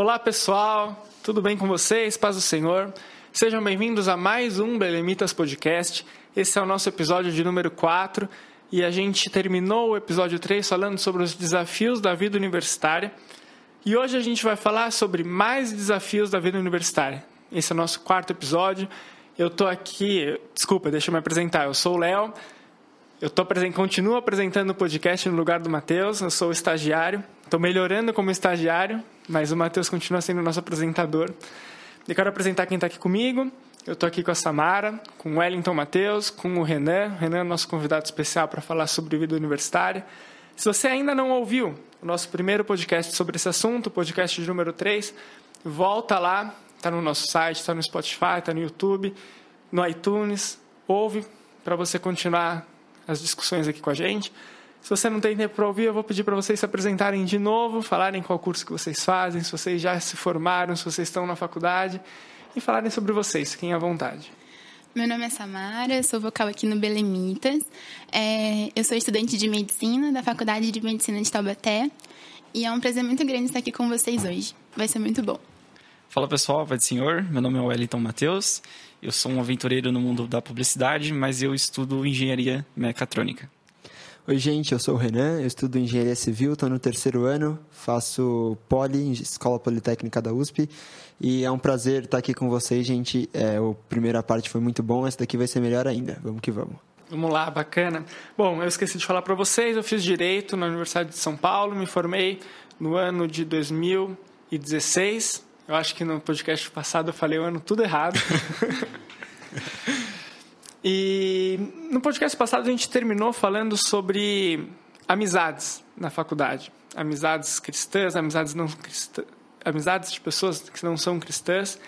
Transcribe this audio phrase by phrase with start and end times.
[0.00, 2.16] Olá pessoal, tudo bem com vocês?
[2.16, 2.94] Paz do Senhor.
[3.32, 6.06] Sejam bem-vindos a mais um Belemitas Podcast.
[6.36, 8.28] Esse é o nosso episódio de número 4
[8.70, 13.12] e a gente terminou o episódio 3 falando sobre os desafios da vida universitária.
[13.84, 17.24] E hoje a gente vai falar sobre mais desafios da vida universitária.
[17.50, 18.88] Esse é o nosso quarto episódio.
[19.36, 21.64] Eu estou aqui, desculpa, deixa eu me apresentar.
[21.64, 22.32] Eu sou o Léo.
[23.20, 23.44] Eu tô,
[23.74, 26.20] continuo apresentando o podcast no lugar do Matheus.
[26.20, 27.24] Eu sou estagiário.
[27.48, 31.32] Estou melhorando como estagiário, mas o Matheus continua sendo nosso apresentador.
[32.06, 33.50] Eu quero apresentar quem está aqui comigo.
[33.86, 37.06] Eu estou aqui com a Samara, com o Wellington Matheus, com o Renan.
[37.06, 40.04] O Renan é nosso convidado especial para falar sobre vida universitária.
[40.54, 44.74] Se você ainda não ouviu o nosso primeiro podcast sobre esse assunto, o podcast número
[44.74, 45.14] 3,
[45.64, 49.14] volta lá, está no nosso site, está no Spotify, está no YouTube,
[49.72, 50.60] no iTunes.
[50.86, 51.24] Ouve
[51.64, 52.68] para você continuar
[53.06, 54.30] as discussões aqui com a gente.
[54.88, 57.38] Se você não tem tempo para ouvir, eu vou pedir para vocês se apresentarem de
[57.38, 61.26] novo, falarem qual curso que vocês fazem, se vocês já se formaram, se vocês estão
[61.26, 62.00] na faculdade
[62.56, 64.32] e falarem sobre vocês, fiquem à vontade.
[64.94, 67.62] Meu nome é Samara, eu sou vocal aqui no Belemitas.
[68.10, 71.90] É, eu sou estudante de medicina da Faculdade de Medicina de Taubaté
[72.54, 74.54] e é um prazer muito grande estar aqui com vocês hoje.
[74.74, 75.38] Vai ser muito bom.
[76.08, 78.62] Fala pessoal, Pai do Senhor, meu nome é Wellington Matheus,
[79.02, 83.50] eu sou um aventureiro no mundo da publicidade, mas eu estudo engenharia mecatrônica.
[84.28, 88.58] Oi, gente, eu sou o Renan, eu estudo engenharia civil, estou no terceiro ano, faço
[88.68, 90.68] Poli, Escola Politécnica da USP,
[91.18, 93.26] e é um prazer estar aqui com vocês, gente.
[93.32, 96.18] É, a primeira parte foi muito bom, essa daqui vai ser melhor ainda.
[96.22, 96.76] Vamos que vamos.
[97.08, 98.04] Vamos lá, bacana.
[98.36, 101.74] Bom, eu esqueci de falar para vocês, eu fiz Direito na Universidade de São Paulo,
[101.74, 102.38] me formei
[102.78, 105.42] no ano de 2016.
[105.66, 108.20] Eu acho que no podcast passado eu falei o ano tudo errado.
[110.82, 111.58] E
[111.90, 114.68] no podcast passado a gente terminou falando sobre
[115.06, 116.72] amizades na faculdade.
[116.94, 119.26] Amizades cristãs, amizades não cristãs,
[119.64, 121.78] amizades de pessoas que não são cristãs.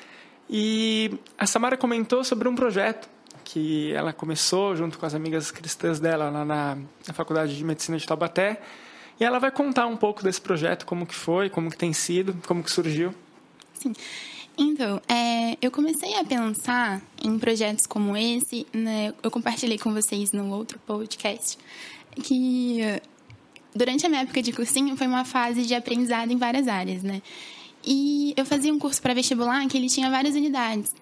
[0.48, 3.08] E a Samara comentou sobre um projeto
[3.44, 7.98] que ela começou junto com as amigas cristãs dela lá na, na Faculdade de Medicina
[7.98, 8.60] de Taubaté.
[9.19, 12.36] E ela vai contar um pouco desse projeto, como que foi, como que tem sido,
[12.47, 13.15] como que surgiu.
[13.75, 13.92] Sim.
[14.62, 20.32] Então, é, eu comecei a pensar em projetos como esse, né, eu compartilhei com vocês
[20.32, 21.56] no outro podcast,
[22.22, 22.81] que
[23.75, 27.22] durante a minha época de cursinho foi uma fase de aprendizado em várias áreas, né?
[27.82, 30.94] E eu fazia um curso para vestibular que ele tinha várias unidades.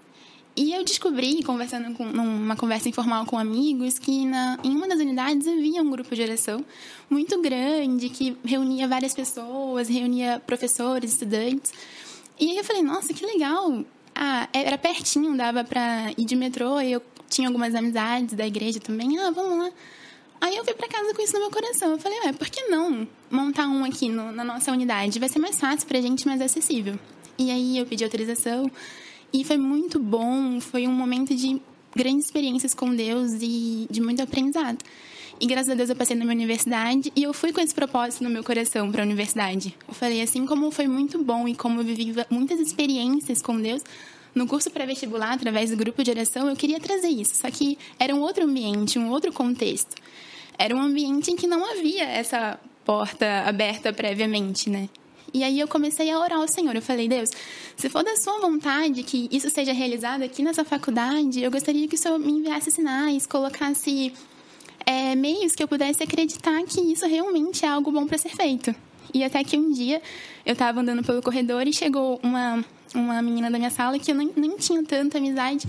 [0.54, 5.00] E eu descobri, conversando com numa conversa informal com amigos, que na, em uma das
[5.00, 6.64] unidades havia um grupo de oração
[7.10, 11.72] muito grande que reunia várias pessoas, reunia professores, estudantes.
[12.38, 13.84] E aí eu falei, nossa, que legal.
[14.15, 18.81] Ah, era pertinho, dava pra ir de metrô, e eu tinha algumas amizades da igreja
[18.81, 19.19] também.
[19.19, 19.71] Ah, vamos lá.
[20.41, 21.93] Aí eu fui para casa com isso no meu coração.
[21.93, 25.19] Eu falei, ué, por que não montar um aqui no, na nossa unidade?
[25.19, 26.99] Vai ser mais fácil pra gente, mais acessível.
[27.37, 28.70] E aí eu pedi autorização
[29.32, 30.60] e foi muito bom.
[30.60, 31.60] Foi um momento de
[31.94, 34.78] grandes experiências com Deus e de muito aprendizado.
[35.41, 38.25] E graças a Deus eu passei na minha universidade e eu fui com esse propósito
[38.25, 39.76] no meu coração para a universidade.
[39.87, 43.82] Eu falei assim como foi muito bom e como eu vivi muitas experiências com Deus
[44.34, 47.37] no curso pré-vestibular, através do grupo de oração, eu queria trazer isso.
[47.37, 49.94] Só que era um outro ambiente, um outro contexto.
[50.59, 54.88] Era um ambiente em que não havia essa porta aberta previamente, né?
[55.32, 56.75] E aí eu comecei a orar ao Senhor.
[56.75, 57.31] Eu falei, Deus,
[57.76, 61.94] se for da sua vontade que isso seja realizado aqui nessa faculdade, eu gostaria que
[61.94, 64.12] o Senhor me enviasse sinais, colocasse
[64.88, 68.75] é, meios que eu pudesse acreditar que isso realmente é algo bom para ser feito.
[69.12, 70.00] E até que um dia
[70.47, 74.15] eu estava andando pelo corredor e chegou uma, uma menina da minha sala que eu
[74.15, 75.69] nem, nem tinha tanta amizade.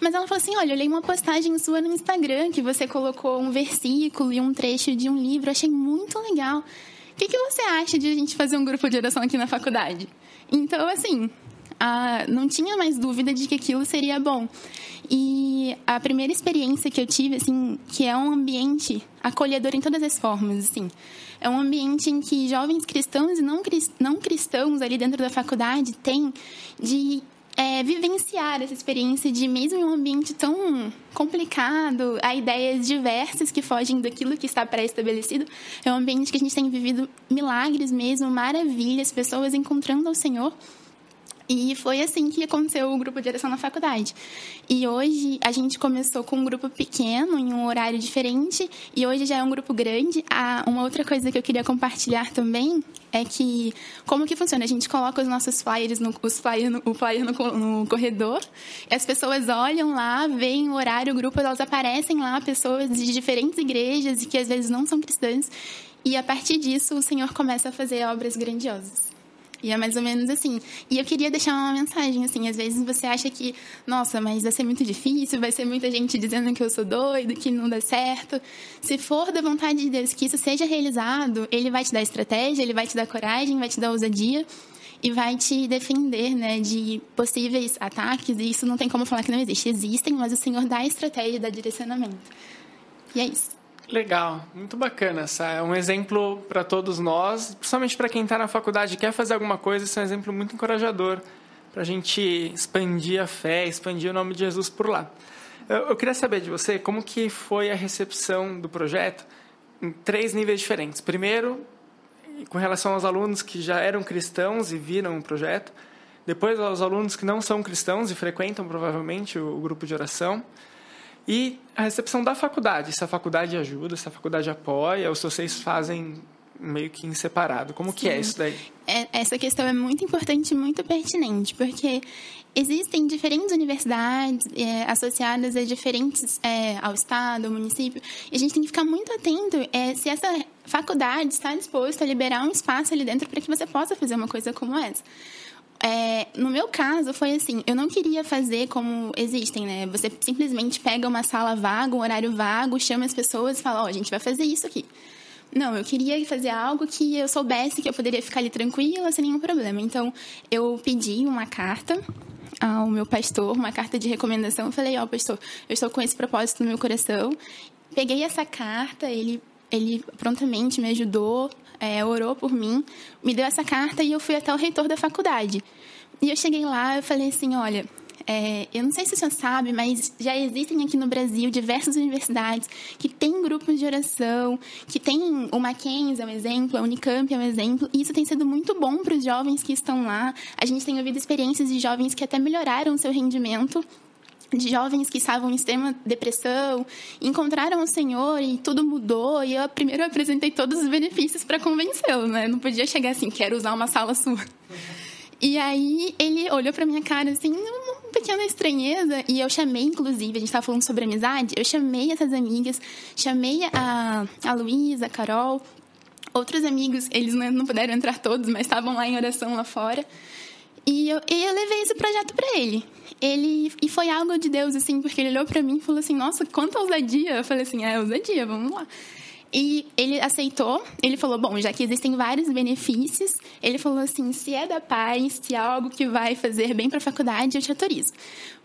[0.00, 3.40] Mas ela falou assim: Olha, eu olhei uma postagem sua no Instagram que você colocou
[3.40, 5.50] um versículo e um trecho de um livro.
[5.52, 6.58] Achei muito legal.
[6.58, 6.64] O
[7.16, 10.08] que, que você acha de a gente fazer um grupo de oração aqui na faculdade?
[10.50, 11.30] Então, assim,
[11.78, 14.48] a, não tinha mais dúvida de que aquilo seria bom.
[15.10, 20.02] E a primeira experiência que eu tive, assim, que é um ambiente acolhedor em todas
[20.02, 20.90] as formas, assim.
[21.40, 23.62] É um ambiente em que jovens cristãos e não,
[23.98, 26.32] não cristãos ali dentro da faculdade têm
[26.80, 27.22] de
[27.56, 33.62] é, vivenciar essa experiência de mesmo em um ambiente tão complicado, há ideias diversas que
[33.62, 35.44] fogem daquilo que está pré-estabelecido.
[35.84, 40.52] É um ambiente que a gente tem vivido milagres mesmo, maravilhas, pessoas encontrando ao Senhor.
[41.48, 44.14] E foi assim que aconteceu o grupo de direção na faculdade.
[44.68, 49.24] E hoje a gente começou com um grupo pequeno, em um horário diferente, e hoje
[49.24, 50.22] já é um grupo grande.
[50.28, 53.72] Ah, uma outra coisa que eu queria compartilhar também é que
[54.04, 54.64] como que funciona?
[54.64, 58.42] A gente coloca os nossos flyers, no, os flyer no, o flyer no, no corredor,
[58.90, 63.58] as pessoas olham lá, veem o horário, o grupo, elas aparecem lá, pessoas de diferentes
[63.58, 65.50] igrejas e que às vezes não são cristãs.
[66.04, 69.07] E a partir disso, o Senhor começa a fazer obras grandiosas.
[69.62, 70.60] E é mais ou menos assim.
[70.88, 73.54] E eu queria deixar uma mensagem, assim, às vezes você acha que,
[73.86, 77.34] nossa, mas vai ser muito difícil, vai ser muita gente dizendo que eu sou doido,
[77.34, 78.40] que não dá certo.
[78.80, 82.62] Se for da vontade de Deus que isso seja realizado, ele vai te dar estratégia,
[82.62, 84.46] ele vai te dar coragem, vai te dar ousadia
[85.02, 88.38] e vai te defender, né, de possíveis ataques.
[88.38, 89.68] E isso não tem como falar que não existe.
[89.68, 92.16] Existem, mas o Senhor dá estratégia, dá direcionamento.
[93.14, 93.57] E é isso.
[93.90, 95.22] Legal, muito bacana.
[95.22, 99.12] Essa é um exemplo para todos nós, principalmente para quem está na faculdade e quer
[99.12, 99.86] fazer alguma coisa.
[99.86, 101.22] Esse é um exemplo muito encorajador
[101.72, 102.20] para a gente
[102.52, 105.10] expandir a fé, expandir o nome de Jesus por lá.
[105.66, 109.26] Eu, eu queria saber de você como que foi a recepção do projeto
[109.80, 111.00] em três níveis diferentes.
[111.00, 111.64] Primeiro,
[112.50, 115.72] com relação aos alunos que já eram cristãos e viram o projeto.
[116.26, 120.44] Depois, aos alunos que não são cristãos e frequentam provavelmente o grupo de oração.
[121.28, 125.24] E a recepção da faculdade, se a faculdade ajuda, se a faculdade apoia, ou se
[125.24, 126.14] vocês fazem
[126.58, 127.74] meio que em separado.
[127.74, 127.96] Como Sim.
[127.96, 128.56] que é isso daí?
[128.86, 132.00] É, essa questão é muito importante e muito pertinente, porque
[132.54, 138.00] existem diferentes universidades é, associadas a diferentes é, ao estado, ao município,
[138.32, 140.28] e a gente tem que ficar muito atento é, se essa
[140.64, 144.26] faculdade está disposta a liberar um espaço ali dentro para que você possa fazer uma
[144.28, 145.04] coisa como essa.
[145.80, 149.86] É, no meu caso, foi assim: eu não queria fazer como existem, né?
[149.86, 153.84] Você simplesmente pega uma sala vaga, um horário vago, chama as pessoas e fala: Ó,
[153.84, 154.84] oh, a gente vai fazer isso aqui.
[155.54, 159.24] Não, eu queria fazer algo que eu soubesse que eu poderia ficar ali tranquila, sem
[159.24, 159.80] nenhum problema.
[159.80, 160.12] Então,
[160.50, 162.02] eu pedi uma carta
[162.60, 164.66] ao meu pastor, uma carta de recomendação.
[164.66, 165.38] Eu falei: Ó, oh, pastor,
[165.68, 167.30] eu estou com esse propósito no meu coração.
[167.94, 169.40] Peguei essa carta, ele,
[169.70, 172.84] ele prontamente me ajudou é, orou por mim,
[173.22, 175.62] me deu essa carta e eu fui até o reitor da faculdade.
[176.20, 177.84] E eu cheguei lá, eu falei assim, olha,
[178.26, 181.96] é, eu não sei se o senhor sabe, mas já existem aqui no Brasil diversas
[181.96, 187.32] universidades que têm grupos de oração, que tem o Mackenzie é um exemplo, a Unicamp
[187.32, 190.34] é um exemplo, e isso tem sido muito bom para os jovens que estão lá.
[190.60, 193.82] A gente tem ouvido experiências de jovens que até melhoraram o seu rendimento
[194.52, 196.86] de jovens que estavam em extrema depressão,
[197.20, 199.44] encontraram o Senhor e tudo mudou.
[199.44, 202.48] E eu primeiro apresentei todos os benefícios para convencê-lo, né?
[202.48, 204.38] Não podia chegar assim, quero usar uma sala sua.
[205.40, 210.32] E aí ele olhou para minha cara assim, uma pequena estranheza, e eu chamei, inclusive,
[210.32, 212.80] a gente estava falando sobre amizade, eu chamei essas amigas,
[213.14, 215.62] chamei a, a Luísa, a Carol,
[216.34, 220.04] outros amigos, eles não puderam entrar todos, mas estavam lá em oração lá fora.
[220.90, 222.82] E eu, e eu levei esse projeto para ele.
[223.20, 226.16] Ele e foi algo de Deus assim, porque ele olhou para mim e falou assim:
[226.16, 227.36] "Nossa, quanta ousadia".
[227.36, 228.86] Eu falei assim: "É ousadia, vamos lá".
[229.52, 230.82] E ele aceitou.
[231.02, 235.38] Ele falou: Bom, já que existem vários benefícios, ele falou assim: se é da paz,
[235.42, 238.14] se é algo que vai fazer bem para a faculdade, eu te autorizo.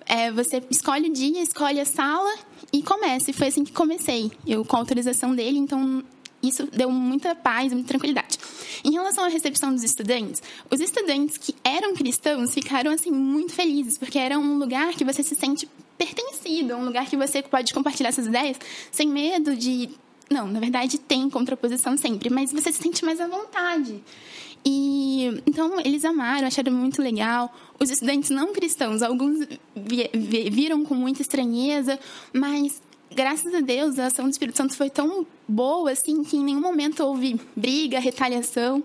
[0.05, 2.33] É, você escolhe o dia, escolhe a sala
[2.71, 3.31] e comece.
[3.31, 4.31] E foi assim que comecei.
[4.47, 6.01] Eu com a autorização dele, então
[6.43, 8.37] isso deu muita paz, muita tranquilidade.
[8.83, 13.97] Em relação à recepção dos estudantes, os estudantes que eram cristãos ficaram assim muito felizes,
[13.97, 15.67] porque era um lugar que você se sente
[15.97, 18.57] pertencido, um lugar que você pode compartilhar suas ideias
[18.91, 19.89] sem medo de
[20.29, 24.03] não, na verdade tem contraposição sempre, mas você se sente mais à vontade.
[24.65, 27.53] E então eles amaram, acharam muito legal.
[27.79, 29.45] Os estudantes não cristãos, alguns
[30.51, 31.99] viram com muita estranheza,
[32.31, 32.81] mas
[33.13, 36.61] graças a Deus, a ação do Espírito Santo foi tão boa, assim, que em nenhum
[36.61, 38.83] momento houve briga, retaliação.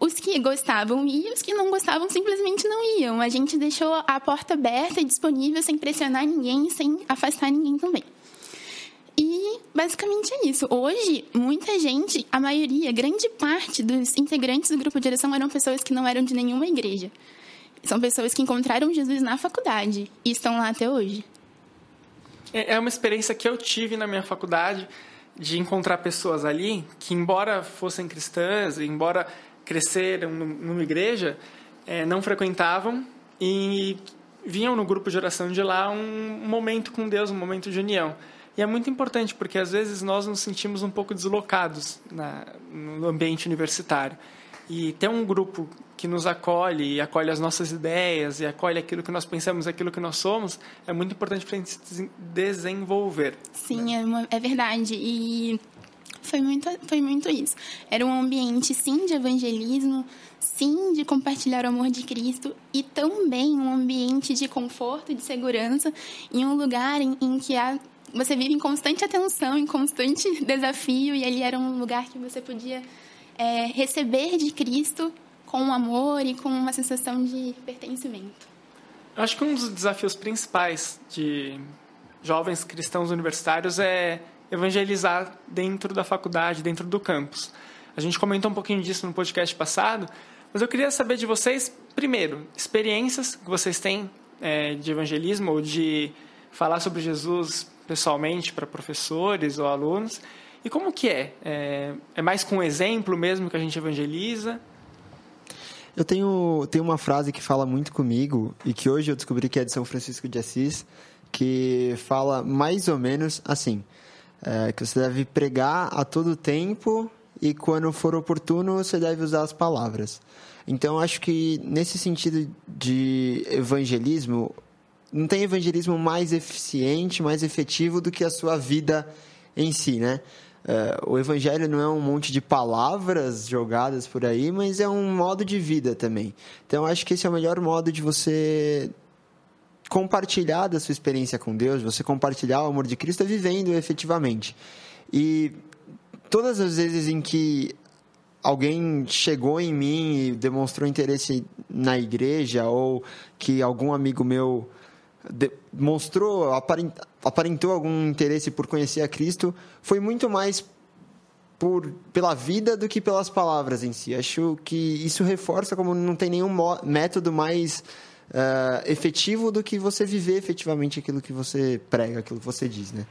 [0.00, 3.20] Os que gostavam iam, os que não gostavam simplesmente não iam.
[3.20, 8.02] A gente deixou a porta aberta e disponível, sem pressionar ninguém, sem afastar ninguém também.
[9.16, 10.66] E basicamente é isso.
[10.68, 15.84] Hoje, muita gente, a maioria, grande parte dos integrantes do grupo de direção eram pessoas
[15.84, 17.10] que não eram de nenhuma igreja.
[17.84, 21.24] São pessoas que encontraram Jesus na faculdade e estão lá até hoje.
[22.54, 24.88] É, é uma experiência que eu tive na minha faculdade
[25.36, 29.26] de encontrar pessoas ali que, embora fossem cristãs, embora
[29.64, 31.36] cresceram numa igreja,
[31.84, 33.04] é, não frequentavam
[33.40, 33.96] e
[34.46, 38.14] vinham no grupo de oração de lá um momento com Deus, um momento de união.
[38.56, 43.08] E é muito importante porque às vezes nós nos sentimos um pouco deslocados na, no
[43.08, 44.16] ambiente universitário.
[44.68, 49.02] E ter um grupo que nos acolhe e acolhe as nossas ideias e acolhe aquilo
[49.02, 53.36] que nós pensamos, aquilo que nós somos, é muito importante para a gente se desenvolver.
[53.52, 54.00] Sim, né?
[54.00, 54.94] é, uma, é verdade.
[54.94, 55.60] E
[56.22, 57.54] foi muito, foi muito isso.
[57.90, 60.04] Era um ambiente, sim, de evangelismo,
[60.40, 65.92] sim, de compartilhar o amor de Cristo e também um ambiente de conforto, de segurança,
[66.32, 67.78] em um lugar em, em que há,
[68.12, 72.40] você vive em constante atenção, em constante desafio, e ali era um lugar que você
[72.40, 72.82] podia
[73.38, 75.12] é, receber de Cristo
[75.46, 78.46] com amor e com uma sensação de pertencimento.
[79.16, 81.60] Eu acho que um dos desafios principais de
[82.22, 87.52] jovens cristãos universitários é evangelizar dentro da faculdade, dentro do campus.
[87.96, 90.08] A gente comentou um pouquinho disso no podcast passado,
[90.52, 94.08] Mas eu queria saber de vocês, primeiro, experiências que vocês têm
[94.40, 96.12] é, de evangelismo ou de
[96.52, 100.20] falar sobre Jesus pessoalmente para professores ou alunos.
[100.64, 101.34] E como que é?
[101.44, 101.94] é?
[102.14, 104.58] É mais com exemplo mesmo que a gente evangeliza?
[105.96, 109.60] Eu tenho, tenho uma frase que fala muito comigo e que hoje eu descobri que
[109.60, 110.84] é de São Francisco de Assis,
[111.30, 113.84] que fala mais ou menos assim,
[114.42, 119.42] é, que você deve pregar a todo tempo e quando for oportuno você deve usar
[119.42, 120.20] as palavras.
[120.66, 124.52] Então acho que nesse sentido de evangelismo,
[125.12, 129.06] não tem evangelismo mais eficiente, mais efetivo do que a sua vida
[129.56, 130.20] em si, né?
[130.64, 135.14] Uh, o evangelho não é um monte de palavras jogadas por aí, mas é um
[135.14, 136.34] modo de vida também.
[136.66, 138.90] Então, acho que esse é o melhor modo de você
[139.90, 144.56] compartilhar da sua experiência com Deus, você compartilhar o amor de Cristo é vivendo efetivamente.
[145.12, 145.52] E
[146.30, 147.74] todas as vezes em que
[148.42, 153.04] alguém chegou em mim e demonstrou interesse na igreja ou
[153.38, 154.68] que algum amigo meu
[155.72, 156.52] mostrou,
[157.24, 160.64] aparentou algum interesse por conhecer a Cristo, foi muito mais
[161.58, 164.14] por, pela vida do que pelas palavras em si.
[164.14, 166.50] Acho que isso reforça como não tem nenhum
[166.82, 167.82] método mais
[168.30, 172.92] uh, efetivo do que você viver efetivamente aquilo que você prega, aquilo que você diz,
[172.92, 173.06] né?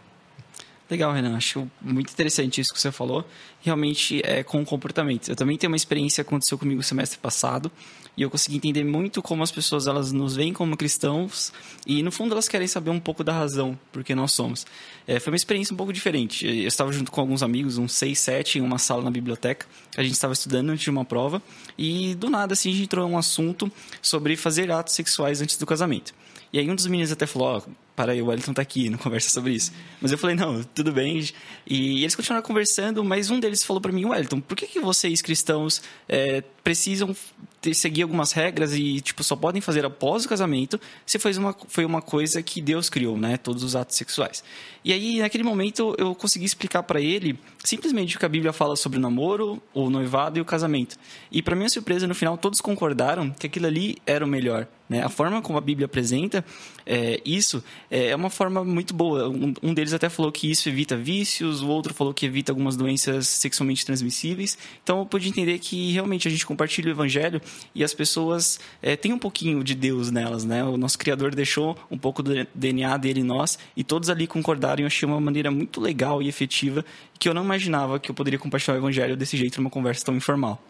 [0.94, 1.36] Legal, Renan.
[1.36, 3.28] Acho muito interessante isso que você falou.
[3.62, 5.28] Realmente é com comportamento.
[5.28, 7.72] Eu também tenho uma experiência que aconteceu comigo semestre passado
[8.16, 11.52] e eu consegui entender muito como as pessoas elas nos veem como cristãos
[11.88, 14.68] e no fundo elas querem saber um pouco da razão por que nós somos.
[15.08, 16.46] É, foi uma experiência um pouco diferente.
[16.46, 19.66] Eu estava junto com alguns amigos, uns seis, sete, em uma sala na biblioteca.
[19.98, 21.42] A gente estava estudando antes de uma prova
[21.76, 25.58] e do nada assim a gente entrou em um assunto sobre fazer atos sexuais antes
[25.58, 26.14] do casamento.
[26.52, 29.30] E aí um dos meninos até falou, oh, para o Wellington tá aqui, não conversa
[29.30, 29.72] sobre isso.
[30.02, 31.28] Mas eu falei, não, tudo bem.
[31.66, 35.22] E eles continuaram conversando, mas um deles falou para mim, Wellington, por que, que vocês
[35.22, 37.16] cristãos é, precisam
[37.62, 41.56] ter, seguir algumas regras e, tipo, só podem fazer após o casamento se foi uma,
[41.68, 43.38] foi uma coisa que Deus criou, né?
[43.38, 44.44] Todos os atos sexuais.
[44.84, 48.76] E aí, naquele momento, eu consegui explicar para ele simplesmente o que a Bíblia fala
[48.76, 50.98] sobre o namoro, o noivado e o casamento.
[51.32, 54.68] E, para minha surpresa, no final, todos concordaram que aquilo ali era o melhor.
[54.90, 55.02] Né?
[55.02, 56.44] A forma como a Bíblia apresenta
[56.86, 59.30] é, isso é, é uma forma muito boa.
[59.30, 62.76] Um, um, deles até falou que isso evita vícios, o outro falou que evita algumas
[62.76, 64.58] doenças sexualmente transmissíveis.
[64.84, 67.42] Então, eu pude entender que realmente a gente compartilha o evangelho
[67.74, 70.44] e as pessoas é, têm um pouquinho de Deus nelas.
[70.44, 70.64] Né?
[70.64, 74.82] O nosso Criador deixou um pouco do DNA dele em nós e todos ali concordaram.
[74.82, 76.84] Eu achei uma maneira muito legal e efetiva
[77.18, 80.16] que eu não imaginava que eu poderia compartilhar o evangelho desse jeito numa conversa tão
[80.16, 80.62] informal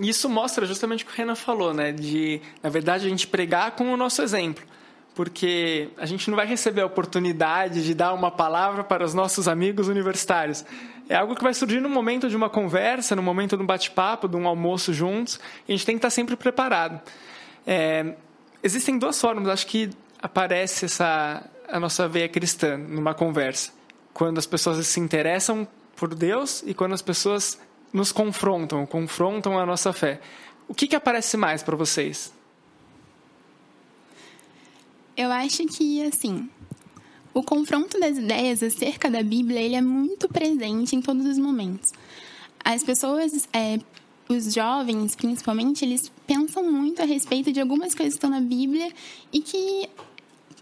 [0.00, 1.92] isso mostra justamente o que o Renan falou, né?
[1.92, 4.64] De, na verdade, a gente pregar com o nosso exemplo.
[5.14, 9.48] Porque a gente não vai receber a oportunidade de dar uma palavra para os nossos
[9.48, 10.64] amigos universitários.
[11.08, 14.28] É algo que vai surgir no momento de uma conversa, no momento de um bate-papo,
[14.28, 15.40] de um almoço juntos.
[15.66, 17.00] A gente tem que estar sempre preparado.
[17.66, 18.14] É,
[18.62, 19.88] existem duas formas, acho que
[20.20, 23.72] aparece essa a nossa veia cristã numa conversa.
[24.12, 27.58] Quando as pessoas se interessam por Deus e quando as pessoas
[27.92, 30.20] nos confrontam, confrontam a nossa fé.
[30.68, 32.32] O que, que aparece mais para vocês?
[35.16, 36.48] Eu acho que, assim,
[37.32, 41.92] o confronto das ideias acerca da Bíblia ele é muito presente em todos os momentos.
[42.64, 43.78] As pessoas, é,
[44.28, 48.92] os jovens principalmente, eles pensam muito a respeito de algumas coisas que estão na Bíblia
[49.32, 49.88] e que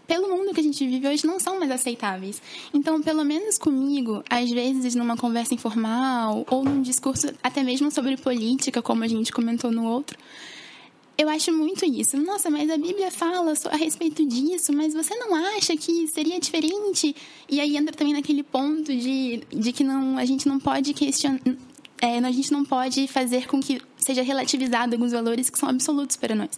[0.07, 2.41] pelo mundo que a gente vive hoje, não são mais aceitáveis.
[2.73, 8.17] Então, pelo menos comigo, às vezes numa conversa informal ou num discurso até mesmo sobre
[8.17, 10.17] política, como a gente comentou no outro,
[11.17, 12.17] eu acho muito isso.
[12.17, 17.15] Nossa, mas a Bíblia fala a respeito disso, mas você não acha que seria diferente?
[17.49, 21.39] E aí entra também naquele ponto de, de que não, a gente não pode questionar
[22.05, 26.15] é, a gente não pode fazer com que seja relativizado alguns valores que são absolutos
[26.15, 26.51] para nós.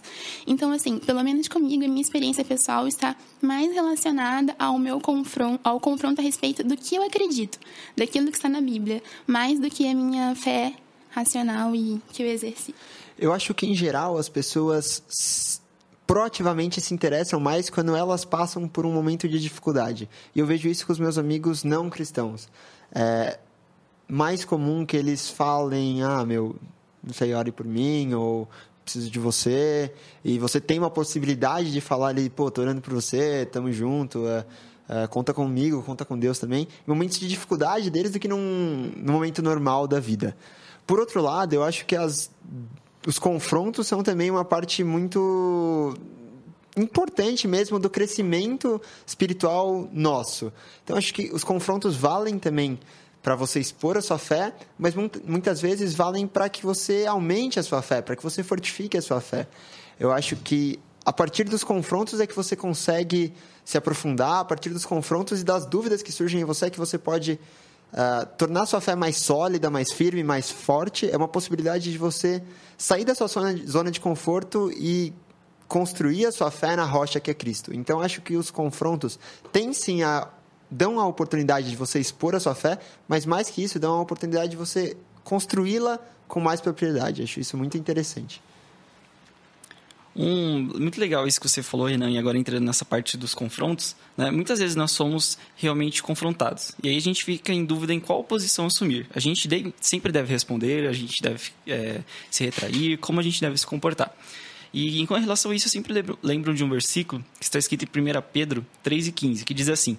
[0.46, 5.58] Então, assim, pelo menos comigo, a minha experiência pessoal está mais relacionada ao meu confronto,
[5.64, 7.58] ao confronto a respeito do que eu acredito,
[7.96, 10.74] daquilo que está na Bíblia, mais do que a minha fé
[11.10, 12.74] racional e que eu exerci.
[13.18, 15.62] Eu acho que, em geral, as pessoas
[16.06, 20.08] proativamente se interessam mais quando elas passam por um momento de dificuldade.
[20.34, 22.48] E eu vejo isso com os meus amigos não cristãos.
[22.94, 23.38] É,
[24.08, 26.56] mais comum que eles falem, ah, meu,
[27.04, 28.48] não sei, ore por mim, ou
[28.82, 29.92] preciso de você,
[30.24, 34.26] e você tem uma possibilidade de falar ali, pô, tô orando por você, tamo junto,
[34.26, 34.46] é,
[34.88, 39.12] é, conta comigo, conta com Deus também, momentos de dificuldade deles do que num, num
[39.12, 40.34] momento normal da vida.
[40.86, 42.30] Por outro lado, eu acho que as,
[43.06, 45.94] os confrontos são também uma parte muito
[46.74, 50.50] importante mesmo do crescimento espiritual nosso.
[50.82, 52.78] Então, acho que os confrontos valem também
[53.22, 57.62] para você expor a sua fé, mas muitas vezes valem para que você aumente a
[57.62, 59.46] sua fé, para que você fortifique a sua fé.
[59.98, 63.32] Eu acho que a partir dos confrontos é que você consegue
[63.64, 66.78] se aprofundar, a partir dos confrontos e das dúvidas que surgem em você é que
[66.78, 67.38] você pode
[67.92, 71.10] uh, tornar sua fé mais sólida, mais firme, mais forte.
[71.10, 72.42] É uma possibilidade de você
[72.76, 75.12] sair da sua zona de conforto e
[75.66, 77.74] construir a sua fé na rocha que é Cristo.
[77.74, 79.18] Então, acho que os confrontos
[79.52, 80.28] têm sim a
[80.70, 84.00] dão a oportunidade de você expor a sua fé, mas mais que isso, dão a
[84.00, 87.22] oportunidade de você construí-la com mais propriedade.
[87.22, 88.42] Acho isso muito interessante.
[90.16, 93.94] Um, muito legal isso que você falou, Renan, e agora entrando nessa parte dos confrontos,
[94.16, 94.32] né?
[94.32, 96.72] muitas vezes nós somos realmente confrontados.
[96.82, 99.06] E aí a gente fica em dúvida em qual posição assumir.
[99.14, 99.48] A gente
[99.80, 104.12] sempre deve responder, a gente deve é, se retrair, como a gente deve se comportar.
[104.72, 107.84] E em relação a isso, eu sempre lembro, lembro de um versículo que está escrito
[107.84, 109.96] em 1 Pedro 3 e 15, que diz assim: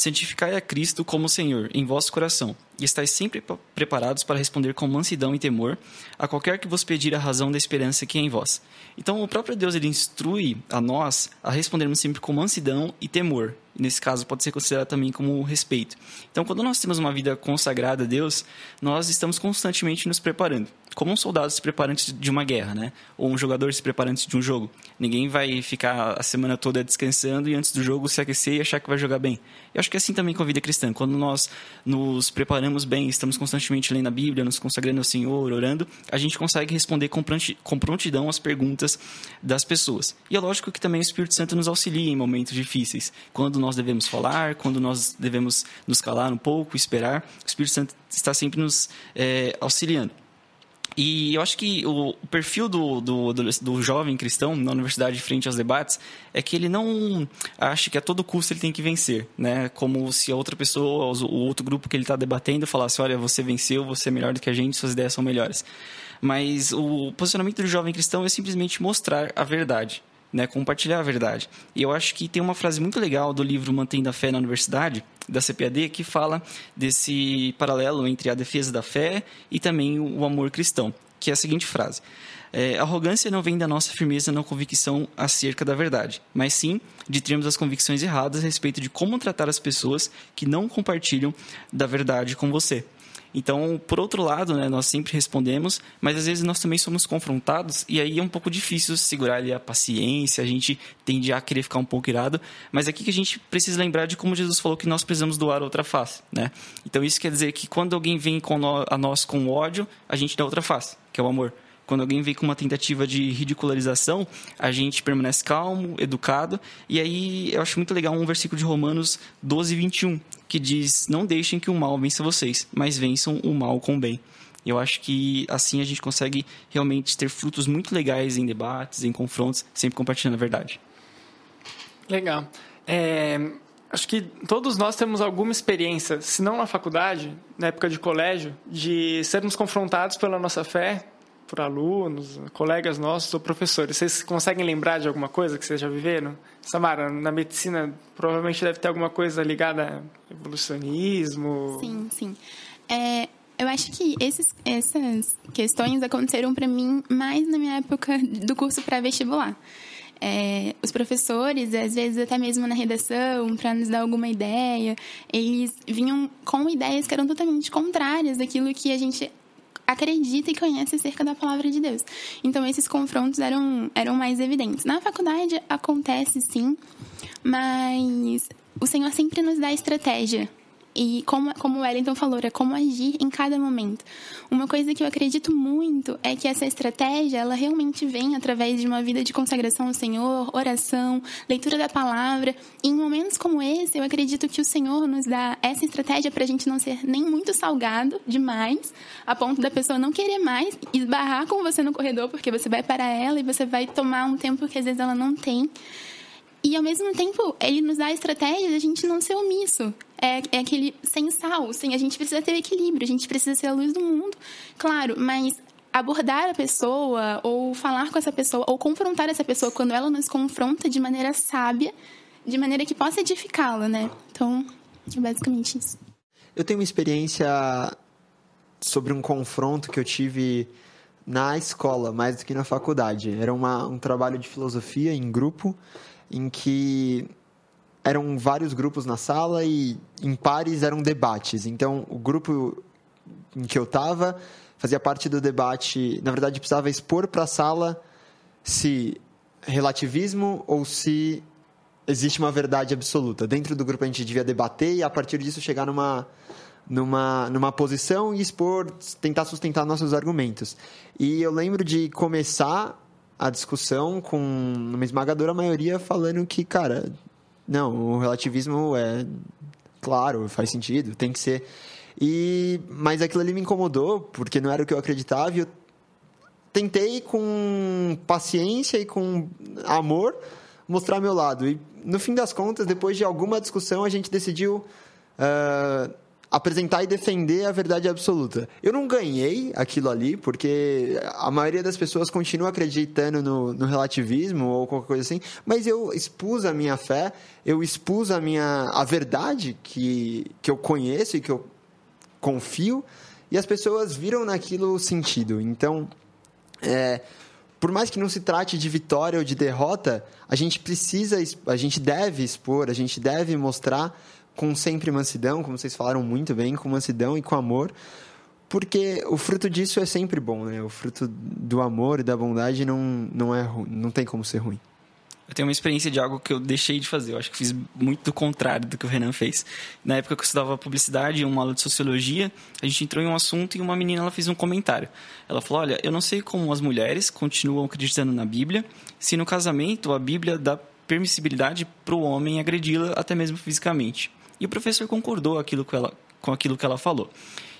[0.00, 3.42] Santificai a Cristo como Senhor em vosso coração, e estáis sempre
[3.74, 5.78] preparados para responder com mansidão e temor
[6.18, 8.62] a qualquer que vos pedir a razão da esperança que é em vós.
[8.96, 13.54] Então, o próprio Deus ele instrui a nós a respondermos sempre com mansidão e temor.
[13.78, 15.96] Nesse caso, pode ser considerado também como respeito.
[16.30, 18.44] Então, quando nós temos uma vida consagrada a Deus,
[18.82, 22.92] nós estamos constantemente nos preparando como um soldado se prepara antes de uma guerra, né?
[23.16, 24.70] Ou um jogador se prepara antes de um jogo.
[24.98, 28.80] Ninguém vai ficar a semana toda descansando e antes do jogo se aquecer e achar
[28.80, 29.38] que vai jogar bem.
[29.74, 30.92] Eu acho que é assim também com a vida cristã.
[30.92, 31.48] Quando nós
[31.84, 36.38] nos preparamos bem, estamos constantemente lendo a Bíblia, nos consagrando ao Senhor, orando, a gente
[36.38, 38.98] consegue responder com prontidão as perguntas
[39.42, 40.16] das pessoas.
[40.30, 43.12] E é lógico que também o Espírito Santo nos auxilia em momentos difíceis.
[43.32, 47.94] Quando nós devemos falar, quando nós devemos nos calar um pouco, esperar, o Espírito Santo
[48.08, 50.12] está sempre nos é, auxiliando.
[51.02, 55.18] E eu acho que o, o perfil do, do, do, do, jovem cristão na universidade
[55.18, 55.98] frente aos debates
[56.34, 57.26] é que ele não
[57.56, 59.70] acha que a todo custo ele tem que vencer, né?
[59.70, 63.42] Como se a outra pessoa, o outro grupo que ele está debatendo, falasse: olha, você
[63.42, 65.64] venceu, você é melhor do que a gente, suas ideias são melhores.
[66.20, 71.48] Mas o posicionamento do jovem cristão é simplesmente mostrar a verdade né, compartilhar a verdade.
[71.74, 74.38] E eu acho que tem uma frase muito legal do livro Mantendo a Fé na
[74.38, 76.42] Universidade, da CPAD, que fala
[76.76, 81.36] desse paralelo entre a defesa da fé e também o amor cristão, que é a
[81.36, 82.02] seguinte frase.
[82.52, 87.20] É, arrogância não vem da nossa firmeza na convicção acerca da verdade, mas sim de
[87.20, 91.32] termos as convicções erradas a respeito de como tratar as pessoas que não compartilham
[91.72, 92.84] da verdade com você.
[93.34, 97.84] Então, por outro lado, né, nós sempre respondemos, mas às vezes nós também somos confrontados
[97.88, 101.62] e aí é um pouco difícil segurar ali a paciência, a gente tende a querer
[101.62, 102.40] ficar um pouco irado,
[102.72, 105.38] mas é aqui que a gente precisa lembrar de como Jesus falou que nós precisamos
[105.38, 106.50] doar outra face, né?
[106.84, 108.40] Então isso quer dizer que quando alguém vem
[108.88, 111.52] a nós com ódio, a gente dá outra face, que é o amor.
[111.90, 114.24] Quando alguém vem com uma tentativa de ridicularização,
[114.56, 116.60] a gente permanece calmo, educado.
[116.88, 121.24] E aí eu acho muito legal um versículo de Romanos 12, 21, que diz: Não
[121.24, 124.20] deixem que o mal vença vocês, mas vençam o mal com o bem.
[124.66, 129.12] Eu acho que assim a gente consegue realmente ter frutos muito legais em debates, em
[129.12, 130.78] confrontos, sempre compartilhando a verdade.
[132.08, 132.46] Legal.
[132.86, 133.52] É,
[133.90, 138.54] acho que todos nós temos alguma experiência, se não na faculdade, na época de colégio,
[138.66, 141.06] de sermos confrontados pela nossa fé
[141.50, 143.96] por alunos, colegas nossos ou professores.
[143.96, 146.38] Vocês conseguem lembrar de alguma coisa que vocês já viveram?
[146.62, 151.78] Samara, na medicina provavelmente deve ter alguma coisa ligada a evolucionismo.
[151.80, 152.36] Sim, sim.
[152.88, 158.54] É, eu acho que esses, essas questões aconteceram para mim mais na minha época do
[158.54, 159.56] curso pré-vestibular.
[160.20, 164.94] É, os professores, às vezes até mesmo na redação, para nos dar alguma ideia,
[165.32, 169.32] eles vinham com ideias que eram totalmente contrárias daquilo que a gente
[169.92, 172.04] acredita e conhece acerca da palavra de Deus.
[172.42, 174.84] Então, esses confrontos eram, eram mais evidentes.
[174.84, 176.76] Na faculdade acontece sim,
[177.42, 178.48] mas
[178.80, 180.48] o Senhor sempre nos dá estratégia
[180.94, 184.04] e como, como o Wellington falou, é como agir em cada momento.
[184.50, 188.86] Uma coisa que eu acredito muito é que essa estratégia, ela realmente vem através de
[188.86, 192.54] uma vida de consagração ao Senhor, oração, leitura da palavra.
[192.82, 196.42] E em momentos como esse, eu acredito que o Senhor nos dá essa estratégia para
[196.42, 198.92] a gente não ser nem muito salgado demais,
[199.24, 202.82] a ponto da pessoa não querer mais esbarrar com você no corredor, porque você vai
[202.82, 205.70] para ela e você vai tomar um tempo que às vezes ela não tem.
[206.62, 209.94] E ao mesmo tempo, ele nos dá a estratégia a gente não ser omisso.
[210.22, 213.68] É, é aquele sem sal, sem, a gente precisa ter equilíbrio, a gente precisa ser
[213.68, 214.36] a luz do mundo,
[214.76, 215.54] claro, mas
[215.92, 220.28] abordar a pessoa, ou falar com essa pessoa, ou confrontar essa pessoa quando ela nos
[220.28, 221.92] confronta de maneira sábia,
[222.46, 224.10] de maneira que possa edificá-la, né?
[224.30, 224.64] Então,
[225.16, 225.98] é basicamente isso.
[226.54, 227.48] Eu tenho uma experiência
[228.80, 230.68] sobre um confronto que eu tive
[231.26, 233.36] na escola, mais do que na faculdade.
[233.38, 235.76] Era uma, um trabalho de filosofia em grupo
[236.30, 237.28] em que
[238.02, 241.66] eram vários grupos na sala e em pares eram debates.
[241.66, 242.82] Então, o grupo
[243.54, 244.36] em que eu estava
[244.78, 248.00] fazia parte do debate, na verdade, precisava expor para a sala
[248.62, 249.20] se
[249.62, 251.42] relativismo ou se
[252.06, 253.46] existe uma verdade absoluta.
[253.46, 256.26] Dentro do grupo a gente devia debater e a partir disso chegar numa
[256.88, 260.76] numa, numa posição e expor, tentar sustentar nossos argumentos.
[261.18, 262.98] E eu lembro de começar
[263.38, 267.12] a discussão com uma esmagadora maioria falando que, cara,
[267.70, 269.24] não, o relativismo é
[270.00, 271.64] claro, faz sentido, tem que ser.
[272.20, 275.66] E mas aquilo ali me incomodou, porque não era o que eu acreditava e eu
[276.72, 279.48] tentei com paciência e com
[279.84, 280.34] amor
[280.88, 281.68] mostrar meu lado.
[281.68, 284.84] E no fim das contas, depois de alguma discussão, a gente decidiu
[285.38, 286.12] uh,
[286.50, 288.68] apresentar e defender a verdade absoluta.
[288.82, 294.66] Eu não ganhei aquilo ali, porque a maioria das pessoas continua acreditando no, no, relativismo
[294.66, 297.32] ou qualquer coisa assim, mas eu expus a minha fé,
[297.64, 301.64] eu expus a minha a verdade que, que eu conheço e que eu
[302.40, 303.04] confio,
[303.50, 305.60] e as pessoas viram naquilo sentido.
[305.60, 306.08] Então,
[306.82, 307.20] é,
[307.78, 311.76] por mais que não se trate de vitória ou de derrota, a gente precisa, a
[311.76, 314.18] gente deve expor, a gente deve mostrar
[314.56, 317.92] com sempre mansidão, como vocês falaram muito bem, com mansidão e com amor,
[318.68, 320.80] porque o fruto disso é sempre bom, né?
[320.80, 324.78] O fruto do amor e da bondade não, não, é, não tem como ser ruim.
[325.50, 327.32] Eu tenho uma experiência de algo que eu deixei de fazer.
[327.32, 329.66] Eu acho que fiz muito do contrário do que o Renan fez.
[330.04, 333.34] Na época que eu estudava publicidade, uma aula de sociologia, a gente entrou em um
[333.34, 335.08] assunto e uma menina ela fez um comentário.
[335.48, 338.84] Ela falou: Olha, eu não sei como as mulheres continuam acreditando na Bíblia,
[339.18, 344.30] se no casamento a Bíblia dá permissibilidade para o homem agredi-la até mesmo fisicamente.
[344.60, 347.30] E o professor concordou aquilo com, ela, com aquilo que ela falou.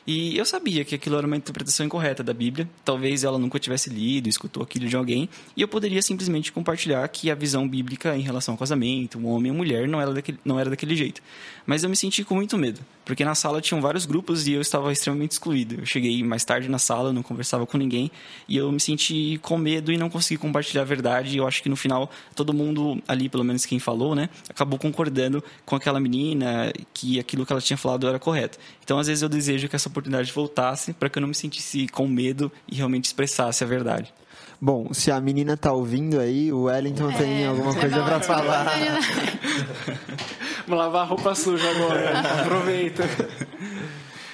[0.06, 2.68] E eu sabia que aquilo era uma interpretação incorreta da Bíblia.
[2.84, 5.28] Talvez ela nunca tivesse lido, escutou aquilo de alguém.
[5.56, 9.52] E eu poderia simplesmente compartilhar que a visão bíblica em relação ao casamento, o homem
[9.52, 11.22] e a mulher, não era daquele, não era daquele jeito.
[11.66, 14.60] Mas eu me senti com muito medo, porque na sala tinham vários grupos e eu
[14.60, 15.76] estava extremamente excluído.
[15.80, 18.10] Eu cheguei mais tarde na sala, não conversava com ninguém
[18.48, 21.34] e eu me senti com medo e não consegui compartilhar a verdade.
[21.34, 24.78] E eu acho que no final todo mundo ali, pelo menos quem falou, né, acabou
[24.78, 28.58] concordando com aquela menina que aquilo que ela tinha falado era correto.
[28.82, 31.88] Então, às vezes eu desejo que essa oportunidade voltasse para que eu não me sentisse
[31.88, 34.12] com medo e realmente expressasse a verdade.
[34.60, 38.66] Bom, se a menina tá ouvindo aí, o Wellington é, tem alguma coisa para falar.
[40.66, 42.20] Vamos lavar a roupa suja agora.
[42.42, 43.04] Aproveita.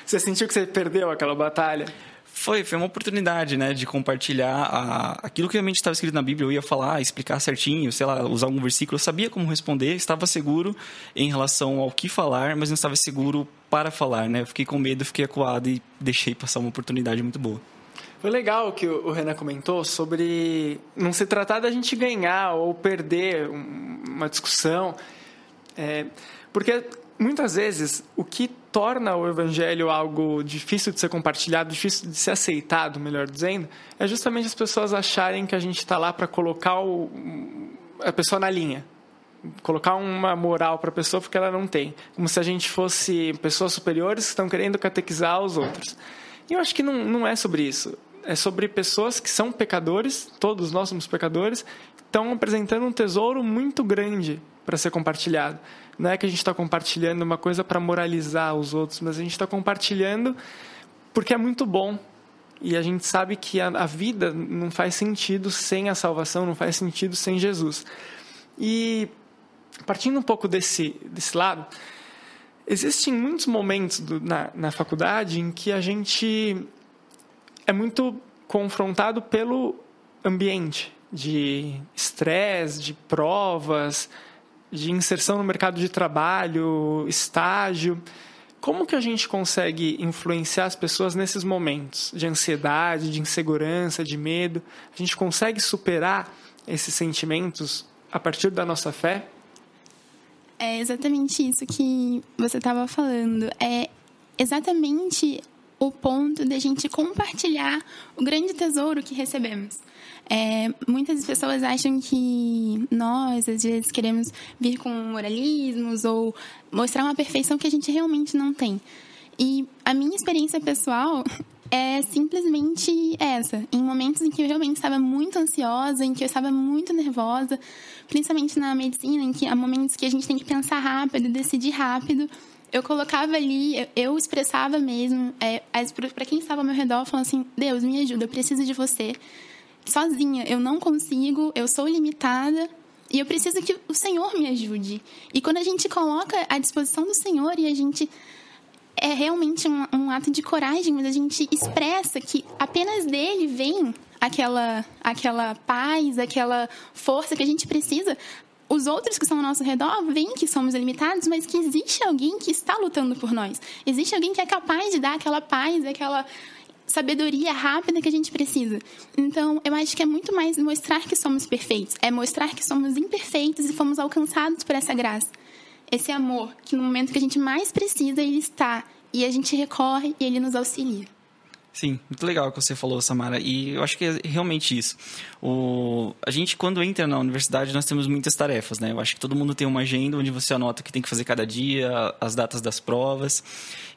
[0.04, 1.86] Você sentiu que você perdeu aquela batalha?
[2.24, 6.46] Foi, foi uma oportunidade, né, de compartilhar a, aquilo que realmente estava escrito na Bíblia.
[6.46, 8.96] Eu ia falar, explicar certinho, sei lá, usar algum versículo.
[8.96, 10.76] Eu sabia como responder, estava seguro
[11.14, 14.42] em relação ao que falar, mas não estava seguro para falar, né?
[14.42, 17.60] Eu fiquei com medo, fiquei acuado e deixei passar uma oportunidade muito boa.
[18.26, 22.74] Foi legal o que o Renan comentou sobre não se tratar da gente ganhar ou
[22.74, 24.96] perder uma discussão.
[25.78, 26.06] É,
[26.52, 26.82] porque
[27.16, 32.32] muitas vezes o que torna o evangelho algo difícil de ser compartilhado, difícil de ser
[32.32, 36.80] aceitado, melhor dizendo, é justamente as pessoas acharem que a gente está lá para colocar
[36.80, 37.08] o,
[38.00, 38.84] a pessoa na linha.
[39.62, 41.94] Colocar uma moral para a pessoa porque ela não tem.
[42.16, 45.96] Como se a gente fosse pessoas superiores que estão querendo catequizar os outros.
[46.50, 50.30] E eu acho que não, não é sobre isso é sobre pessoas que são pecadores,
[50.40, 51.64] todos nós somos pecadores,
[52.04, 55.58] estão apresentando um tesouro muito grande para ser compartilhado.
[55.98, 59.22] Não é que a gente está compartilhando uma coisa para moralizar os outros, mas a
[59.22, 60.36] gente está compartilhando
[61.14, 61.98] porque é muito bom.
[62.60, 66.54] E a gente sabe que a, a vida não faz sentido sem a salvação, não
[66.54, 67.84] faz sentido sem Jesus.
[68.58, 69.08] E
[69.84, 71.66] partindo um pouco desse, desse lado,
[72.66, 76.66] existem muitos momentos do, na, na faculdade em que a gente
[77.66, 79.74] é muito confrontado pelo
[80.24, 84.08] ambiente de estresse, de provas,
[84.70, 88.00] de inserção no mercado de trabalho, estágio.
[88.60, 94.16] Como que a gente consegue influenciar as pessoas nesses momentos de ansiedade, de insegurança, de
[94.16, 94.62] medo?
[94.92, 96.32] A gente consegue superar
[96.66, 99.26] esses sentimentos a partir da nossa fé?
[100.58, 103.48] É exatamente isso que você estava falando.
[103.60, 103.88] É
[104.38, 105.40] exatamente
[105.78, 107.84] o ponto de a gente compartilhar
[108.16, 109.78] o grande tesouro que recebemos.
[110.28, 116.34] É, muitas pessoas acham que nós, às vezes, queremos vir com moralismos ou
[116.72, 118.80] mostrar uma perfeição que a gente realmente não tem.
[119.38, 121.22] E a minha experiência pessoal
[121.70, 123.62] é simplesmente essa.
[123.70, 127.58] Em momentos em que eu realmente estava muito ansiosa, em que eu estava muito nervosa,
[128.08, 131.70] principalmente na medicina, em que há momentos que a gente tem que pensar rápido, decidir
[131.70, 132.28] rápido
[132.72, 135.62] eu colocava ali, eu expressava mesmo, é,
[136.14, 139.14] para quem estava ao meu redor, falando assim: Deus, me ajuda, eu preciso de você.
[139.84, 142.68] Sozinha, eu não consigo, eu sou limitada,
[143.08, 145.00] E eu preciso que o Senhor me ajude.
[145.32, 148.10] E quando a gente coloca à disposição do Senhor e a gente
[148.96, 153.94] é realmente um, um, ato de coragem, mas a gente expressa que apenas dele vem
[154.20, 158.16] aquela, aquela paz, aquela força que a gente precisa.
[158.76, 162.38] Os outros que estão ao nosso redor veem que somos limitados, mas que existe alguém
[162.38, 163.58] que está lutando por nós.
[163.86, 166.26] Existe alguém que é capaz de dar aquela paz, aquela
[166.86, 168.78] sabedoria rápida que a gente precisa.
[169.16, 172.98] Então, eu acho que é muito mais mostrar que somos perfeitos, é mostrar que somos
[172.98, 175.28] imperfeitos e fomos alcançados por essa graça
[175.90, 178.84] esse amor que no momento que a gente mais precisa, ele está.
[179.12, 181.06] E a gente recorre e ele nos auxilia.
[181.76, 183.38] Sim, muito legal que você falou, Samara.
[183.38, 184.96] E eu acho que é realmente isso.
[185.42, 186.14] O...
[186.26, 188.92] A gente, quando entra na universidade, nós temos muitas tarefas, né?
[188.92, 191.08] Eu acho que todo mundo tem uma agenda onde você anota o que tem que
[191.08, 193.44] fazer cada dia, as datas das provas.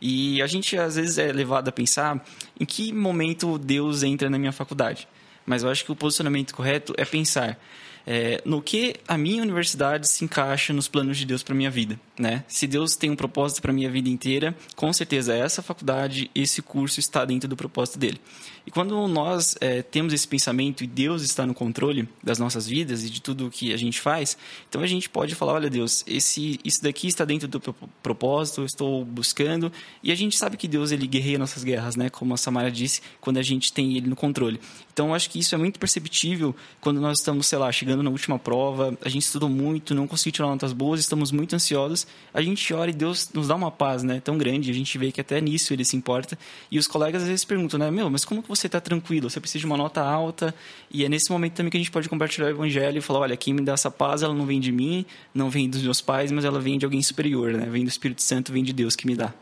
[0.02, 2.22] E a gente, às vezes, é levado a pensar
[2.60, 5.08] em que momento Deus entra na minha faculdade.
[5.46, 7.58] Mas eu acho que o posicionamento correto é pensar
[8.12, 12.00] é, no que a minha universidade se encaixa nos planos de Deus para minha vida,
[12.18, 12.44] né?
[12.48, 17.00] Se Deus tem um propósito para minha vida inteira, com certeza essa faculdade, esse curso
[17.00, 18.20] está dentro do propósito dele.
[18.70, 23.04] E quando nós é, temos esse pensamento e Deus está no controle das nossas vidas
[23.04, 24.38] e de tudo o que a gente faz,
[24.70, 27.60] então a gente pode falar, olha Deus, esse, isso daqui está dentro do
[28.04, 29.72] propósito, estou buscando,
[30.04, 32.12] e a gente sabe que Deus ele guerreia nossas guerras, né?
[32.12, 34.60] Como a Samara disse, quando a gente tem ele no controle.
[34.94, 38.38] Então acho que isso é muito perceptível quando nós estamos, sei lá, chegando na última
[38.38, 42.72] prova, a gente estudou muito, não conseguiu tirar notas boas, estamos muito ansiosos, a gente
[42.72, 44.20] ora e Deus nos dá uma paz, né?
[44.20, 46.38] Tão grande, a gente vê que até nisso ele se importa.
[46.70, 47.90] E os colegas às vezes perguntam, né?
[47.90, 49.30] Meu, mas como que você está tranquilo?
[49.30, 50.54] Você precisa de uma nota alta?
[50.92, 53.38] E é nesse momento também que a gente pode compartilhar o evangelho e falar, olha,
[53.38, 56.32] quem me dá essa paz, ela não vem de mim, não vem dos meus pais,
[56.32, 57.68] mas ela vem de alguém superior, né?
[57.70, 59.34] Vem do Espírito Santo, vem de Deus que me dá.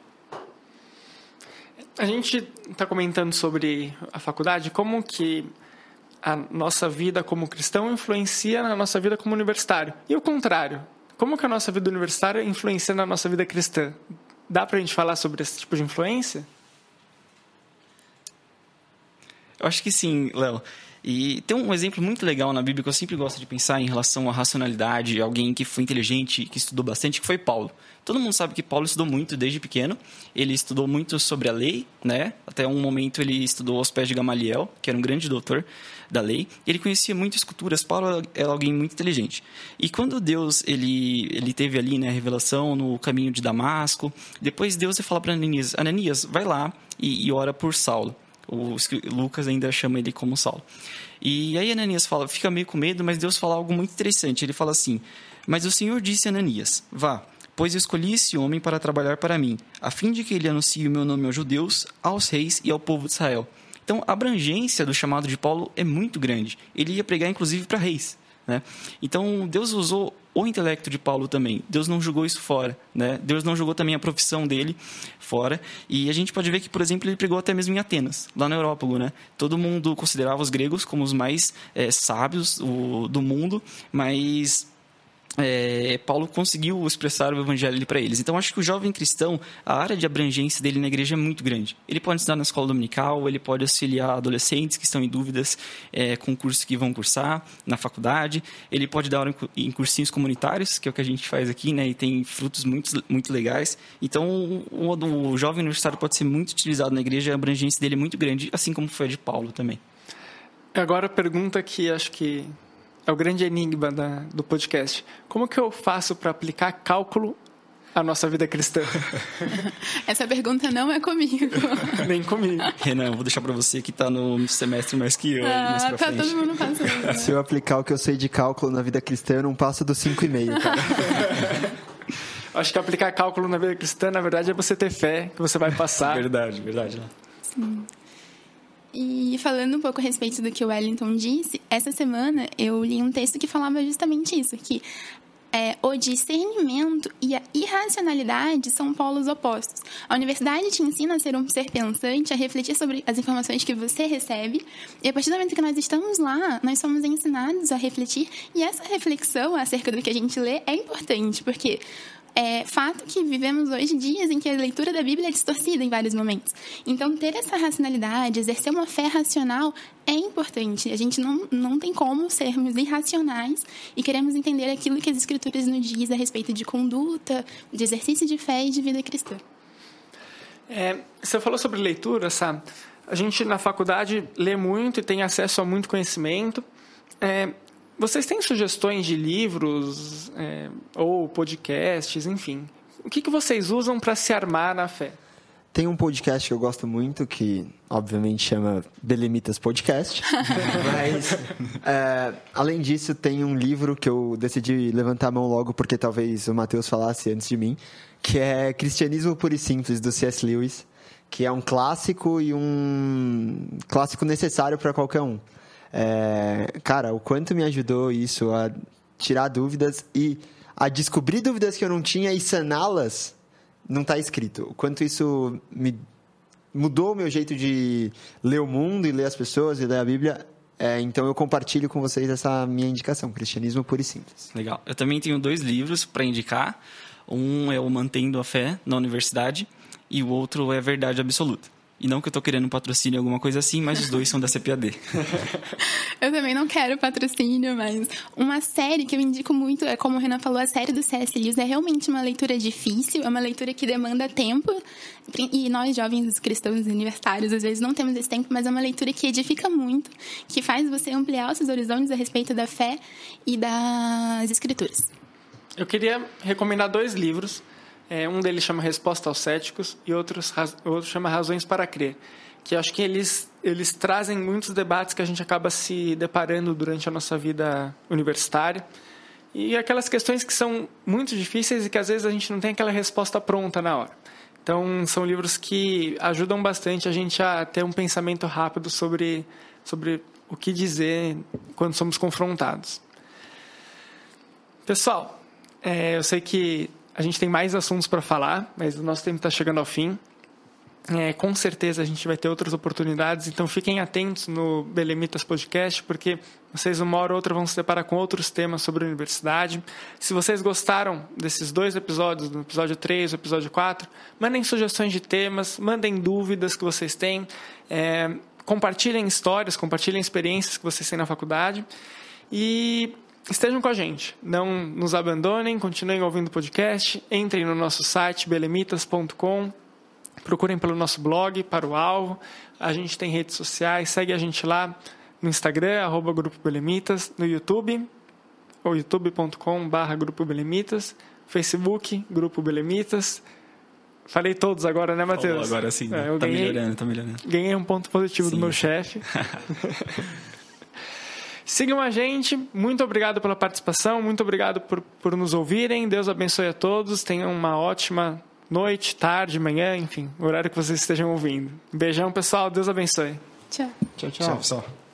[1.97, 5.43] A gente está comentando sobre a faculdade, como que
[6.21, 9.93] a nossa vida como cristão influencia na nossa vida como universitário.
[10.07, 10.81] E o contrário,
[11.17, 13.93] como que a nossa vida universitária influencia na nossa vida cristã?
[14.49, 16.45] Dá para a gente falar sobre esse tipo de influência?
[19.59, 20.61] Eu acho que sim, Léo.
[21.03, 23.85] E tem um exemplo muito legal na Bíblia que eu sempre gosto de pensar em
[23.85, 27.71] relação à racionalidade, alguém que foi inteligente, que estudou bastante, que foi Paulo.
[28.03, 29.97] Todo mundo sabe que Paulo estudou muito desde pequeno.
[30.35, 32.33] Ele estudou muito sobre a lei, né?
[32.45, 35.63] Até um momento ele estudou aos pés de Gamaliel, que era um grande doutor
[36.11, 36.47] da lei.
[36.65, 37.83] Ele conhecia muitas culturas.
[37.83, 39.43] Paulo era alguém muito inteligente.
[39.79, 44.75] E quando Deus ele ele teve ali, né, a revelação no caminho de Damasco, depois
[44.75, 48.15] Deus fala para Ananias: Ananias, vai lá e, e ora por Saulo.
[48.47, 48.77] O
[49.13, 50.63] Lucas ainda chama ele como Saulo.
[51.21, 54.45] E aí Ananias fala, fica meio com medo, mas Deus fala algo muito interessante.
[54.45, 55.01] Ele fala assim:
[55.45, 59.57] Mas o Senhor disse a Ananias: Vá, pois escolhi esse homem para trabalhar para mim,
[59.81, 62.79] a fim de que ele anuncie o meu nome aos judeus, aos reis e ao
[62.79, 63.47] povo de Israel.
[63.83, 66.57] Então, a abrangência do chamado de Paulo é muito grande.
[66.75, 68.17] Ele ia pregar, inclusive, para reis.
[68.45, 68.61] Né?
[69.01, 71.63] Então, Deus usou o intelecto de Paulo também.
[71.67, 72.77] Deus não jogou isso fora.
[72.93, 73.19] Né?
[73.23, 74.75] Deus não jogou também a profissão dele
[75.19, 75.59] fora.
[75.89, 78.47] E a gente pode ver que, por exemplo, ele pregou até mesmo em Atenas, lá
[78.47, 78.99] no Európago.
[78.99, 79.11] Né?
[79.35, 84.67] Todo mundo considerava os gregos como os mais é, sábios o, do mundo, mas
[85.37, 88.19] é, Paulo conseguiu expressar o evangelho para eles.
[88.19, 91.43] Então, acho que o jovem cristão, a área de abrangência dele na igreja é muito
[91.43, 91.77] grande.
[91.87, 95.57] Ele pode estudar na escola dominical, ele pode auxiliar adolescentes que estão em dúvidas
[95.93, 100.79] é, com cursos que vão cursar na faculdade, ele pode dar aula em cursinhos comunitários,
[100.79, 103.77] que é o que a gente faz aqui, né, e tem frutos muito, muito legais.
[104.01, 104.27] Então,
[104.71, 108.17] o, o jovem universitário pode ser muito utilizado na igreja, a abrangência dele é muito
[108.17, 109.79] grande, assim como foi a de Paulo também.
[110.73, 112.45] Agora, a pergunta que acho que
[113.07, 115.03] é o grande enigma da, do podcast.
[115.29, 117.37] Como que eu faço para aplicar cálculo
[117.95, 118.81] à nossa vida cristã?
[120.05, 121.49] Essa pergunta não é comigo.
[122.05, 122.61] Nem comigo.
[122.81, 125.45] Renan, vou deixar para você que está no semestre mais que eu.
[125.47, 126.17] Ah, mais tá frente.
[126.17, 127.05] todo mundo passando.
[127.05, 127.13] Né?
[127.13, 129.85] Se eu aplicar o que eu sei de cálculo na vida cristã, eu não passo
[129.85, 131.77] dos 5,5, cara.
[132.53, 135.57] Acho que aplicar cálculo na vida cristã, na verdade, é você ter fé que você
[135.57, 136.15] vai passar.
[136.15, 137.01] verdade, verdade.
[137.41, 137.85] Sim.
[138.99, 142.99] E falando um pouco a respeito do que o Wellington disse, essa semana eu li
[142.99, 144.81] um texto que falava justamente isso, que
[145.53, 149.83] é, o discernimento e a irracionalidade são polos opostos.
[150.09, 153.75] A universidade te ensina a ser um ser pensante, a refletir sobre as informações que
[153.75, 154.65] você recebe,
[155.03, 158.63] e a partir do momento que nós estamos lá, nós somos ensinados a refletir, e
[158.63, 161.79] essa reflexão acerca do que a gente lê é importante, porque
[162.39, 165.89] é fato que vivemos hoje dias em que a leitura da Bíblia é distorcida em
[165.89, 166.53] vários momentos.
[166.85, 169.73] Então, ter essa racionalidade, exercer uma fé racional
[170.05, 170.91] é importante.
[170.91, 175.65] A gente não, não tem como sermos irracionais e queremos entender aquilo que as Escrituras
[175.65, 179.35] nos diz a respeito de conduta, de exercício de fé e de vida cristã.
[180.69, 182.61] É, você falou sobre leitura, sabe?
[183.07, 186.63] A gente na faculdade lê muito e tem acesso a muito conhecimento.
[187.19, 187.49] É,
[187.99, 192.67] vocês têm sugestões de livros é, ou podcasts, enfim?
[193.03, 195.13] O que, que vocês usam para se armar na fé?
[195.73, 200.23] Tem um podcast que eu gosto muito, que obviamente chama Belemitas Podcast.
[200.91, 201.33] Mas,
[201.85, 206.47] é, além disso, tem um livro que eu decidi levantar a mão logo, porque talvez
[206.47, 207.77] o Matheus falasse antes de mim,
[208.21, 210.43] que é Cristianismo Puro e Simples, do C.S.
[210.43, 210.85] Lewis,
[211.29, 215.39] que é um clássico e um clássico necessário para qualquer um.
[215.91, 218.71] É, cara, o quanto me ajudou isso a
[219.17, 220.37] tirar dúvidas e
[220.75, 223.35] a descobrir dúvidas que eu não tinha e saná-las
[223.87, 224.63] não está escrito.
[224.69, 225.97] O quanto isso me
[226.73, 228.11] mudou o meu jeito de
[228.43, 230.45] ler o mundo e ler as pessoas e ler a Bíblia.
[230.77, 234.51] É, então eu compartilho com vocês essa minha indicação, Cristianismo Puro e Simples.
[234.53, 234.81] Legal.
[234.85, 236.79] Eu também tenho dois livros para indicar.
[237.27, 239.67] Um é o Mantendo a Fé na Universidade
[240.09, 241.76] e o outro é Verdade Absoluta.
[241.99, 244.47] E não que eu tô querendo patrocínio alguma coisa assim, mas os dois são da
[244.47, 244.93] CPAD.
[246.21, 250.19] eu também não quero patrocínio, mas uma série que eu indico muito, é como o
[250.19, 251.37] Renan falou, a série do C.S.
[251.37, 254.79] Lewis é realmente uma leitura difícil, é uma leitura que demanda tempo.
[255.51, 259.11] E nós, jovens cristãos universitários, às vezes não temos esse tempo, mas é uma leitura
[259.11, 260.11] que edifica muito,
[260.47, 262.99] que faz você ampliar os seus horizontes a respeito da fé
[263.45, 265.09] e das escrituras.
[265.75, 267.63] Eu queria recomendar dois livros
[268.09, 270.53] é, um deles chama Resposta aos Céticos e outros,
[270.85, 272.15] outro chama Razões para Crer.
[272.63, 277.07] Que acho que eles, eles trazem muitos debates que a gente acaba se deparando durante
[277.07, 278.85] a nossa vida universitária.
[279.53, 282.71] E aquelas questões que são muito difíceis e que às vezes a gente não tem
[282.71, 284.11] aquela resposta pronta na hora.
[284.61, 289.45] Então, são livros que ajudam bastante a gente a ter um pensamento rápido sobre,
[289.83, 291.37] sobre o que dizer
[291.75, 293.01] quando somos confrontados.
[294.85, 295.41] Pessoal,
[295.81, 299.37] é, eu sei que a gente tem mais assuntos para falar, mas o nosso tempo
[299.37, 300.17] está chegando ao fim.
[301.09, 306.03] É, com certeza a gente vai ter outras oportunidades, então fiquem atentos no Belemitas Podcast,
[306.03, 306.37] porque
[306.71, 309.81] vocês uma hora ou outra vão se deparar com outros temas sobre a universidade.
[310.19, 314.07] Se vocês gostaram desses dois episódios, do episódio 3 e do episódio 4,
[314.39, 317.47] mandem sugestões de temas, mandem dúvidas que vocês têm,
[317.89, 321.83] é, compartilhem histórias, compartilhem experiências que vocês têm na faculdade.
[322.51, 323.15] E
[323.49, 324.35] estejam com a gente.
[324.41, 327.23] Não nos abandonem, continuem ouvindo o podcast.
[327.31, 329.71] Entrem no nosso site belemitas.com.
[330.43, 332.39] Procurem pelo nosso blog, para o alvo.
[332.79, 334.95] A gente tem redes sociais, segue a gente lá
[335.41, 338.07] no Instagram, arroba Grupo Belemitas, no YouTube,
[338.83, 341.15] ou youtube.com.br Grupo Belemitas,
[341.47, 343.41] Facebook, Grupo Belemitas.
[344.25, 345.71] Falei todos agora, né, Matheus?
[345.71, 346.09] agora sim.
[346.09, 346.27] Né?
[346.27, 347.35] É, tá ganhei, melhorando, tá melhorando.
[347.45, 348.55] Ganhei um ponto positivo sim.
[348.55, 349.21] do meu chefe.
[351.67, 352.57] Sigam a gente.
[352.73, 354.21] Muito obrigado pela participação.
[354.21, 356.07] Muito obrigado por, por nos ouvirem.
[356.07, 357.25] Deus abençoe a todos.
[357.25, 361.69] Tenham uma ótima noite, tarde, manhã, enfim, o horário que vocês estejam ouvindo.
[361.91, 362.69] Beijão, pessoal.
[362.69, 363.37] Deus abençoe.
[363.69, 363.91] Tchau.
[364.15, 364.47] Tchau, tchau.
[364.47, 365.06] Tchau, pessoal.